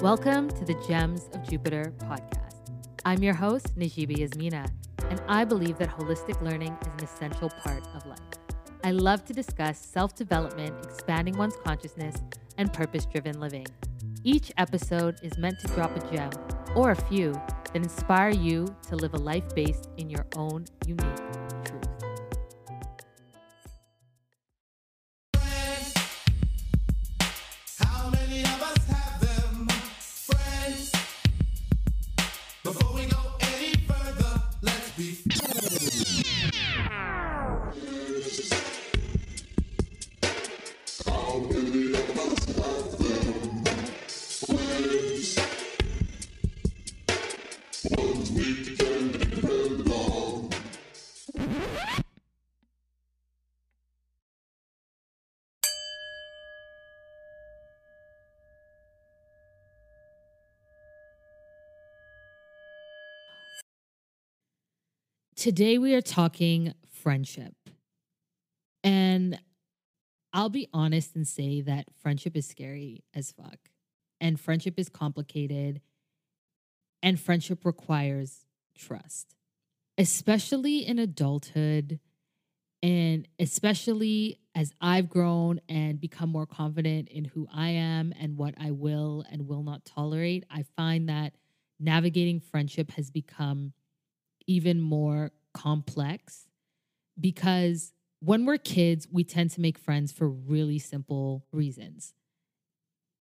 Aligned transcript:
Welcome 0.00 0.48
to 0.50 0.64
the 0.64 0.74
Gems 0.86 1.30
of 1.32 1.48
Jupiter 1.48 1.94
podcast. 2.00 2.70
I'm 3.06 3.22
your 3.22 3.32
host, 3.32 3.78
Najiba 3.78 4.18
Yasmina, 4.18 4.70
and 5.08 5.22
I 5.26 5.44
believe 5.44 5.78
that 5.78 5.88
holistic 5.88 6.40
learning 6.42 6.76
is 6.82 6.88
an 6.88 7.04
essential 7.04 7.48
part 7.48 7.82
of 7.94 8.04
life. 8.04 8.18
I 8.82 8.90
love 8.90 9.24
to 9.24 9.32
discuss 9.32 9.78
self 9.78 10.14
development, 10.14 10.74
expanding 10.84 11.38
one's 11.38 11.56
consciousness, 11.64 12.16
and 12.58 12.72
purpose 12.72 13.06
driven 13.06 13.40
living. 13.40 13.66
Each 14.22 14.52
episode 14.58 15.16
is 15.22 15.38
meant 15.38 15.58
to 15.60 15.68
drop 15.68 15.96
a 15.96 16.14
gem 16.14 16.30
or 16.76 16.90
a 16.90 16.96
few 16.96 17.32
that 17.32 17.76
inspire 17.76 18.30
you 18.30 18.66
to 18.88 18.96
live 18.96 19.14
a 19.14 19.18
life 19.18 19.54
based 19.54 19.88
in 19.96 20.10
your 20.10 20.26
own 20.36 20.66
unique 20.86 21.43
Today 65.44 65.76
we 65.76 65.94
are 65.94 66.00
talking 66.00 66.72
friendship. 66.88 67.52
And 68.82 69.38
I'll 70.32 70.48
be 70.48 70.70
honest 70.72 71.14
and 71.16 71.28
say 71.28 71.60
that 71.60 71.84
friendship 72.00 72.34
is 72.34 72.46
scary 72.46 73.04
as 73.12 73.30
fuck. 73.30 73.58
And 74.22 74.40
friendship 74.40 74.78
is 74.78 74.88
complicated. 74.88 75.82
And 77.02 77.20
friendship 77.20 77.66
requires 77.66 78.46
trust, 78.74 79.36
especially 79.98 80.78
in 80.78 80.98
adulthood. 80.98 82.00
And 82.82 83.28
especially 83.38 84.38
as 84.54 84.72
I've 84.80 85.10
grown 85.10 85.60
and 85.68 86.00
become 86.00 86.30
more 86.30 86.46
confident 86.46 87.10
in 87.10 87.26
who 87.26 87.46
I 87.54 87.68
am 87.68 88.14
and 88.18 88.38
what 88.38 88.54
I 88.58 88.70
will 88.70 89.26
and 89.30 89.46
will 89.46 89.62
not 89.62 89.84
tolerate, 89.84 90.46
I 90.50 90.64
find 90.74 91.10
that 91.10 91.34
navigating 91.78 92.40
friendship 92.40 92.92
has 92.92 93.10
become 93.10 93.74
even 94.46 94.80
more 94.80 95.32
complex 95.52 96.46
because 97.18 97.92
when 98.20 98.46
we're 98.46 98.58
kids, 98.58 99.06
we 99.10 99.22
tend 99.22 99.50
to 99.50 99.60
make 99.60 99.78
friends 99.78 100.10
for 100.10 100.28
really 100.28 100.78
simple 100.78 101.44
reasons. 101.52 102.14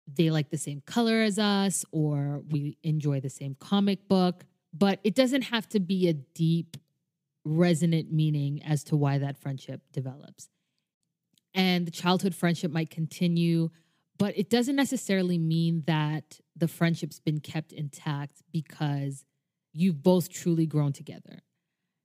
They 0.06 0.31
like 0.31 0.51
the 0.51 0.59
same 0.59 0.83
color 0.87 1.23
as 1.23 1.39
us, 1.39 1.84
or 1.91 2.42
we 2.48 2.79
enjoy 2.83 3.20
the 3.20 3.31
same 3.31 3.56
comic 3.59 4.09
book, 4.09 4.45
but 4.73 5.01
it 5.03 5.14
doesn't 5.14 5.42
have 5.42 5.69
to 5.70 5.81
be 5.81 6.09
a 6.09 6.12
deep, 6.12 6.77
resonant 7.45 8.12
meaning 8.12 8.62
as 8.62 8.84
to 8.84 8.97
why 8.97 9.19
that 9.19 9.36
friendship 9.36 9.81
develops. 9.92 10.48
And 11.55 11.86
the 11.86 11.91
childhood 11.91 12.34
friendship 12.34 12.70
might 12.70 12.91
continue, 12.91 13.70
but 14.19 14.39
it 14.39 14.48
doesn't 14.48 14.77
necessarily 14.77 15.39
mean 15.39 15.83
that 15.86 16.41
the 16.57 16.68
friendship's 16.68 17.18
been 17.18 17.41
kept 17.41 17.73
intact 17.73 18.42
because 18.52 19.24
you've 19.73 20.03
both 20.03 20.29
truly 20.29 20.67
grown 20.67 20.93
together. 20.93 21.41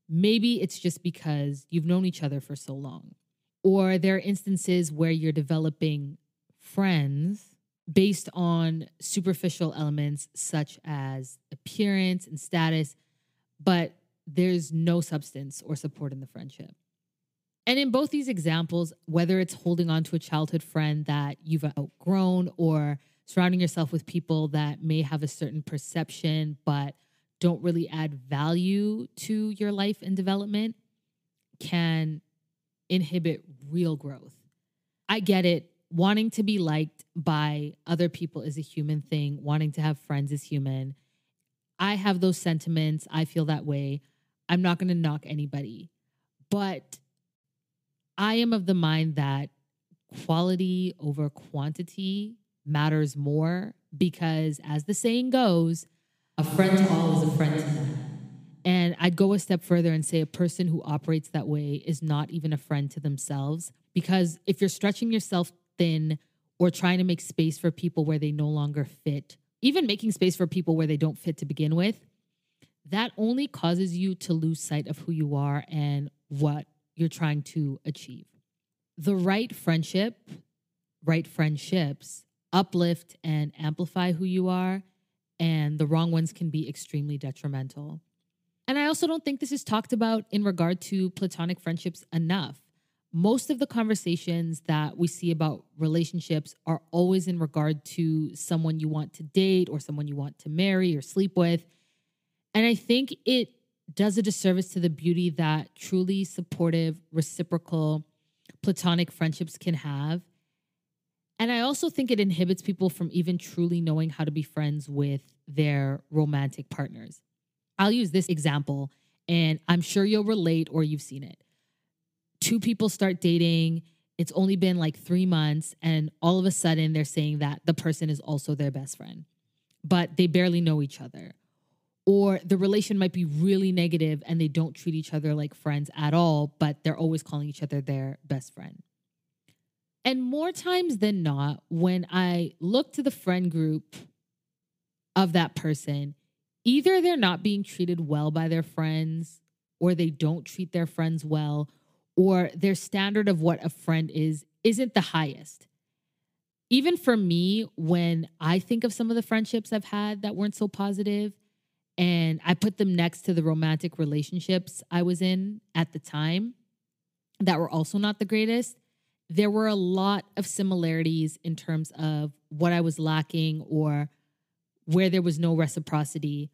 Maybe 0.10 0.62
it's 0.62 0.80
just 0.80 1.04
because 1.04 1.66
you've 1.70 1.86
known 1.86 2.06
each 2.06 2.24
other 2.24 2.40
for 2.40 2.56
so 2.56 2.74
long. 2.74 3.16
Or 3.64 3.98
there 3.98 4.16
are 4.16 4.20
instances 4.20 4.92
where 4.92 5.12
you're 5.12 5.32
developing 5.34 6.18
friends 6.60 7.56
based 7.92 8.30
on 8.34 8.88
superficial 9.00 9.74
elements 9.74 10.28
such 10.34 10.80
as 10.86 11.40
appearance 11.52 12.28
and 12.28 12.40
status, 12.40 12.96
but 13.62 13.96
there's 14.26 14.72
no 14.74 15.02
substance 15.02 15.62
or 15.66 15.76
support 15.76 16.12
in 16.12 16.20
the 16.20 16.28
friendship. 16.28 16.76
And 17.66 17.78
in 17.78 17.92
both 17.92 18.12
these 18.12 18.30
examples, 18.30 18.94
whether 19.06 19.40
it's 19.40 19.54
holding 19.54 19.90
on 19.90 20.04
to 20.06 20.16
a 20.16 20.20
childhood 20.20 20.64
friend 20.64 21.06
that 21.06 21.38
you've 21.44 21.66
outgrown 21.66 22.50
or 22.56 23.00
surrounding 23.26 23.60
yourself 23.60 23.92
with 23.92 24.06
people 24.06 24.48
that 24.50 24.82
may 24.82 25.02
have 25.02 25.22
a 25.22 25.28
certain 25.28 25.62
perception 25.62 26.58
but 26.66 26.96
don't 27.40 27.62
really 27.62 27.88
add 27.90 28.16
value 28.16 29.08
to 29.16 29.52
your 29.52 29.72
life 29.72 30.02
and 30.02 30.16
development 30.16 30.76
can 31.60 32.22
inhibit 32.90 33.44
real 33.70 33.96
growth. 33.96 34.34
I 35.10 35.20
get 35.20 35.46
it. 35.46 35.72
Wanting 35.90 36.32
to 36.32 36.44
be 36.44 36.60
liked 36.60 37.06
by 37.16 37.76
other 37.86 38.10
people 38.10 38.42
is 38.42 38.58
a 38.58 38.62
human 38.62 39.02
thing, 39.02 39.42
wanting 39.42 39.72
to 39.74 39.82
have 39.82 39.98
friends 40.00 40.34
is 40.34 40.44
human. 40.44 40.96
I 41.80 41.96
have 41.96 42.20
those 42.20 42.38
sentiments. 42.38 43.08
I 43.10 43.24
feel 43.24 43.46
that 43.46 43.66
way. 43.66 44.02
I'm 44.50 44.62
not 44.62 44.80
going 44.80 44.90
to 44.90 44.96
knock 44.96 45.24
anybody. 45.26 45.90
But 46.50 46.98
I 48.18 48.36
am 48.36 48.52
of 48.52 48.66
the 48.66 48.74
mind 48.74 49.16
that 49.16 49.50
quality 50.26 50.94
over 51.00 51.30
quantity 51.30 52.36
matters 52.66 53.16
more 53.16 53.76
because, 53.96 54.60
as 54.64 54.86
the 54.86 54.94
saying 54.94 55.30
goes, 55.30 55.86
a 56.38 56.44
friend 56.44 56.78
to 56.78 56.90
all 56.90 57.18
is 57.18 57.28
a 57.28 57.32
friend 57.36 57.60
to 57.60 57.66
none. 57.74 57.98
And 58.64 58.96
I'd 59.00 59.16
go 59.16 59.34
a 59.34 59.40
step 59.40 59.64
further 59.64 59.92
and 59.92 60.06
say 60.06 60.22
a 60.22 60.26
person 60.26 60.68
who 60.68 60.84
operates 60.84 61.30
that 61.30 61.48
way 61.48 61.82
is 61.86 62.04
not 62.04 62.30
even 62.30 62.54
a 62.54 62.58
friend 62.58 62.92
to 62.92 63.00
themselves. 63.00 63.72
Because 63.94 64.38
if 64.46 64.62
you're 64.62 64.70
stretching 64.70 65.12
yourself 65.12 65.52
thin 65.78 66.20
or 66.60 66.70
trying 66.70 66.98
to 67.00 67.04
make 67.04 67.22
space 67.22 67.58
for 67.58 67.72
people 67.72 68.06
where 68.06 68.20
they 68.20 68.32
no 68.32 68.48
longer 68.48 68.86
fit, 68.86 69.38
even 69.62 69.88
making 69.88 70.12
space 70.12 70.36
for 70.36 70.46
people 70.46 70.76
where 70.76 70.86
they 70.86 70.98
don't 70.98 71.18
fit 71.18 71.38
to 71.38 71.46
begin 71.46 71.76
with, 71.76 72.06
that 72.86 73.12
only 73.18 73.48
causes 73.48 73.98
you 73.98 74.14
to 74.16 74.34
lose 74.34 74.60
sight 74.60 74.88
of 74.88 75.00
who 75.00 75.12
you 75.12 75.36
are 75.36 75.64
and 75.70 76.12
what 76.28 76.68
you're 76.96 77.10
trying 77.10 77.42
to 77.42 77.80
achieve. 77.86 78.26
The 78.98 79.16
right 79.16 79.56
friendship, 79.56 80.30
right 81.04 81.28
friendships 81.28 82.26
uplift 82.54 83.16
and 83.24 83.52
amplify 83.60 84.14
who 84.14 84.26
you 84.26 84.48
are 84.48 84.82
and 85.40 85.80
the 85.80 85.88
wrong 85.88 86.12
ones 86.12 86.34
can 86.34 86.50
be 86.50 86.68
extremely 86.68 87.18
detrimental. 87.18 88.02
And 88.68 88.78
I 88.78 88.88
also 88.88 89.08
don't 89.08 89.24
think 89.24 89.40
this 89.40 89.52
is 89.52 89.64
talked 89.64 89.94
about 89.94 90.26
in 90.32 90.44
regard 90.44 90.82
to 90.82 91.10
platonic 91.12 91.60
friendships 91.60 92.04
enough. 92.12 92.60
Most 93.14 93.50
of 93.50 93.60
the 93.60 93.68
conversations 93.68 94.62
that 94.68 94.98
we 94.98 95.08
see 95.08 95.32
about 95.32 95.64
relationships 95.78 96.54
are 96.66 96.82
always 96.92 97.28
in 97.28 97.40
regard 97.40 97.86
to 97.86 98.36
someone 98.36 98.80
you 98.80 98.90
want 98.90 99.14
to 99.14 99.24
date 99.24 99.70
or 99.70 99.80
someone 99.80 100.08
you 100.08 100.16
want 100.16 100.38
to 100.40 100.50
marry 100.50 100.96
or 100.96 101.02
sleep 101.02 101.38
with. 101.38 101.66
And 102.54 102.66
I 102.66 102.76
think 102.76 103.16
it 103.26 103.50
does 103.94 104.18
a 104.18 104.22
disservice 104.22 104.68
to 104.74 104.82
the 104.82 104.90
beauty 104.90 105.30
that 105.32 105.74
truly 105.76 106.26
supportive, 106.26 107.00
reciprocal, 107.12 108.06
platonic 108.62 109.12
friendships 109.12 109.58
can 109.58 109.76
have. 109.76 110.22
And 111.40 111.52
I 111.52 111.60
also 111.62 111.90
think 111.90 112.10
it 112.10 112.20
inhibits 112.20 112.62
people 112.62 112.90
from 112.90 113.10
even 113.12 113.38
truly 113.38 113.80
knowing 113.80 114.10
how 114.10 114.24
to 114.24 114.32
be 114.32 114.42
friends 114.42 114.90
with 114.90 115.22
their 115.48 116.02
romantic 116.10 116.70
partners. 116.70 117.22
I'll 117.78 117.92
use 117.92 118.12
this 118.12 118.28
example, 118.28 118.92
and 119.28 119.60
I'm 119.68 119.82
sure 119.82 120.04
you'll 120.04 120.24
relate 120.24 120.68
or 120.72 120.84
you've 120.84 121.02
seen 121.02 121.24
it. 121.24 121.38
Two 122.40 122.60
people 122.60 122.90
start 122.90 123.22
dating, 123.22 123.84
it's 124.18 124.32
only 124.32 124.56
been 124.56 124.78
like 124.78 124.98
three 124.98 125.28
months, 125.28 125.76
and 125.82 126.10
all 126.22 126.40
of 126.40 126.46
a 126.46 126.52
sudden 126.52 126.94
they're 126.94 127.06
saying 127.06 127.40
that 127.40 127.62
the 127.66 127.74
person 127.74 128.10
is 128.10 128.20
also 128.20 128.56
their 128.56 128.72
best 128.72 128.98
friend, 128.98 129.26
but 129.84 130.18
they 130.18 130.26
barely 130.26 130.60
know 130.60 130.82
each 130.82 131.00
other. 131.00 131.34
Or 132.06 132.40
the 132.44 132.58
relation 132.58 132.98
might 132.98 133.14
be 133.14 133.26
really 133.26 133.72
negative 133.72 134.24
and 134.26 134.40
they 134.40 134.48
don't 134.48 134.74
treat 134.74 134.96
each 134.96 135.14
other 135.14 135.36
like 135.36 135.54
friends 135.54 135.92
at 135.96 136.14
all, 136.14 136.54
but 136.58 136.84
they're 136.84 136.98
always 136.98 137.22
calling 137.22 137.50
each 137.50 137.62
other 137.62 137.82
their 137.82 138.18
best 138.24 138.54
friend. 138.54 138.82
And 140.08 140.24
more 140.24 140.54
times 140.54 141.00
than 141.00 141.22
not, 141.22 141.64
when 141.68 142.08
I 142.10 142.54
look 142.62 142.94
to 142.94 143.04
the 143.04 143.12
friend 143.12 143.52
group 143.52 143.94
of 145.18 145.34
that 145.34 145.54
person, 145.54 146.16
either 146.64 147.02
they're 147.02 147.18
not 147.18 147.44
being 147.44 147.62
treated 147.62 148.08
well 148.08 148.32
by 148.32 148.48
their 148.48 148.64
friends, 148.64 149.42
or 149.82 149.94
they 149.94 150.10
don't 150.10 150.46
treat 150.46 150.72
their 150.72 150.86
friends 150.86 151.26
well, 151.26 151.70
or 152.16 152.50
their 152.56 152.74
standard 152.74 153.28
of 153.28 153.42
what 153.42 153.62
a 153.66 153.68
friend 153.68 154.10
is 154.10 154.46
isn't 154.64 154.94
the 154.94 155.02
highest. 155.02 155.68
Even 156.70 156.96
for 156.96 157.18
me, 157.18 157.68
when 157.76 158.30
I 158.40 158.60
think 158.60 158.86
of 158.86 158.94
some 158.94 159.10
of 159.10 159.18
the 159.18 159.22
friendships 159.22 159.74
I've 159.74 159.84
had 159.84 160.22
that 160.22 160.38
weren't 160.38 160.56
so 160.56 160.70
positive, 160.70 161.34
and 161.98 162.40
I 162.46 162.54
put 162.54 162.78
them 162.78 162.96
next 162.96 163.24
to 163.24 163.34
the 163.34 163.44
romantic 163.44 164.00
relationships 164.00 164.82
I 164.90 165.02
was 165.02 165.22
in 165.22 165.60
at 165.76 165.92
the 165.92 166.00
time 166.00 166.54
that 167.42 167.60
were 167.60 167.70
also 167.70 167.98
not 167.98 168.20
the 168.20 168.26
greatest, 168.26 168.78
there 169.30 169.50
were 169.50 169.68
a 169.68 169.76
lot 169.76 170.26
of 170.38 170.46
similarities 170.46 171.38
in 171.44 171.56
terms 171.56 171.92
of 171.98 172.32
what 172.50 172.72
I 172.72 172.82
was 172.82 172.98
lacking 172.98 173.62
or 173.70 174.10
where 174.86 175.10
there 175.10 175.22
was 175.22 175.38
no 175.38 175.54
reciprocity, 175.54 176.50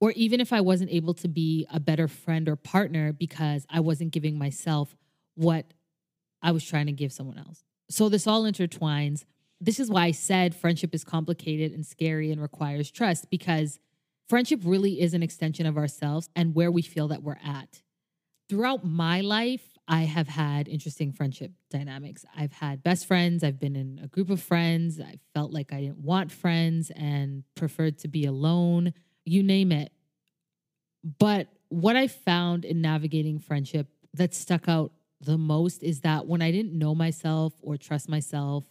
or 0.00 0.12
even 0.12 0.40
if 0.40 0.52
I 0.52 0.60
wasn't 0.60 0.92
able 0.92 1.14
to 1.14 1.28
be 1.28 1.66
a 1.72 1.80
better 1.80 2.06
friend 2.06 2.48
or 2.48 2.54
partner 2.54 3.12
because 3.12 3.66
I 3.68 3.80
wasn't 3.80 4.12
giving 4.12 4.38
myself 4.38 4.94
what 5.34 5.66
I 6.42 6.52
was 6.52 6.64
trying 6.64 6.86
to 6.86 6.92
give 6.92 7.12
someone 7.12 7.38
else. 7.38 7.64
So 7.90 8.08
this 8.08 8.26
all 8.26 8.44
intertwines. 8.44 9.24
This 9.60 9.80
is 9.80 9.90
why 9.90 10.04
I 10.04 10.10
said 10.10 10.54
friendship 10.54 10.94
is 10.94 11.02
complicated 11.02 11.72
and 11.72 11.84
scary 11.84 12.30
and 12.30 12.40
requires 12.40 12.90
trust 12.90 13.30
because 13.30 13.80
friendship 14.28 14.60
really 14.64 15.00
is 15.00 15.14
an 15.14 15.22
extension 15.22 15.66
of 15.66 15.78
ourselves 15.78 16.28
and 16.36 16.54
where 16.54 16.70
we 16.70 16.82
feel 16.82 17.08
that 17.08 17.22
we're 17.22 17.38
at. 17.44 17.82
Throughout 18.48 18.84
my 18.84 19.22
life, 19.22 19.75
I 19.88 20.02
have 20.02 20.26
had 20.26 20.68
interesting 20.68 21.12
friendship 21.12 21.52
dynamics. 21.70 22.24
I've 22.36 22.52
had 22.52 22.82
best 22.82 23.06
friends, 23.06 23.44
I've 23.44 23.60
been 23.60 23.76
in 23.76 24.00
a 24.02 24.08
group 24.08 24.30
of 24.30 24.42
friends, 24.42 25.00
I 25.00 25.18
felt 25.32 25.52
like 25.52 25.72
I 25.72 25.80
didn't 25.80 25.98
want 25.98 26.32
friends 26.32 26.90
and 26.90 27.44
preferred 27.54 27.98
to 27.98 28.08
be 28.08 28.24
alone, 28.24 28.94
you 29.24 29.42
name 29.42 29.70
it. 29.70 29.92
But 31.18 31.48
what 31.68 31.94
I 31.96 32.08
found 32.08 32.64
in 32.64 32.80
navigating 32.80 33.38
friendship 33.38 33.86
that 34.14 34.34
stuck 34.34 34.68
out 34.68 34.92
the 35.20 35.38
most 35.38 35.82
is 35.82 36.00
that 36.00 36.26
when 36.26 36.42
I 36.42 36.50
didn't 36.50 36.72
know 36.72 36.94
myself 36.94 37.54
or 37.62 37.76
trust 37.76 38.08
myself, 38.08 38.64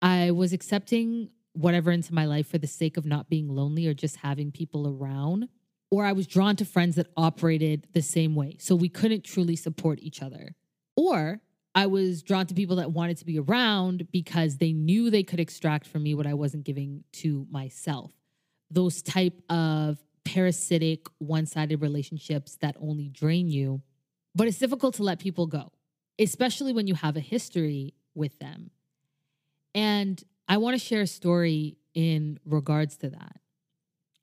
I 0.00 0.32
was 0.32 0.52
accepting 0.52 1.30
whatever 1.52 1.92
into 1.92 2.14
my 2.14 2.24
life 2.24 2.48
for 2.48 2.58
the 2.58 2.66
sake 2.66 2.96
of 2.96 3.06
not 3.06 3.28
being 3.28 3.48
lonely 3.48 3.86
or 3.86 3.94
just 3.94 4.16
having 4.16 4.50
people 4.50 4.88
around. 4.88 5.48
Or 5.92 6.06
I 6.06 6.12
was 6.12 6.26
drawn 6.26 6.56
to 6.56 6.64
friends 6.64 6.96
that 6.96 7.08
operated 7.18 7.86
the 7.92 8.00
same 8.00 8.34
way. 8.34 8.56
So 8.58 8.74
we 8.74 8.88
couldn't 8.88 9.24
truly 9.24 9.56
support 9.56 9.98
each 10.00 10.22
other. 10.22 10.54
Or 10.96 11.42
I 11.74 11.84
was 11.84 12.22
drawn 12.22 12.46
to 12.46 12.54
people 12.54 12.76
that 12.76 12.92
wanted 12.92 13.18
to 13.18 13.26
be 13.26 13.38
around 13.38 14.10
because 14.10 14.56
they 14.56 14.72
knew 14.72 15.10
they 15.10 15.22
could 15.22 15.38
extract 15.38 15.86
from 15.86 16.02
me 16.02 16.14
what 16.14 16.26
I 16.26 16.32
wasn't 16.32 16.64
giving 16.64 17.04
to 17.16 17.46
myself. 17.50 18.10
Those 18.70 19.02
type 19.02 19.38
of 19.50 19.98
parasitic, 20.24 21.08
one 21.18 21.44
sided 21.44 21.82
relationships 21.82 22.56
that 22.62 22.74
only 22.80 23.10
drain 23.10 23.50
you. 23.50 23.82
But 24.34 24.48
it's 24.48 24.58
difficult 24.58 24.94
to 24.94 25.02
let 25.02 25.18
people 25.18 25.46
go, 25.46 25.72
especially 26.18 26.72
when 26.72 26.86
you 26.86 26.94
have 26.94 27.18
a 27.18 27.20
history 27.20 27.92
with 28.14 28.38
them. 28.38 28.70
And 29.74 30.24
I 30.48 30.56
want 30.56 30.72
to 30.72 30.82
share 30.82 31.02
a 31.02 31.06
story 31.06 31.76
in 31.92 32.40
regards 32.46 32.96
to 32.98 33.10
that. 33.10 33.41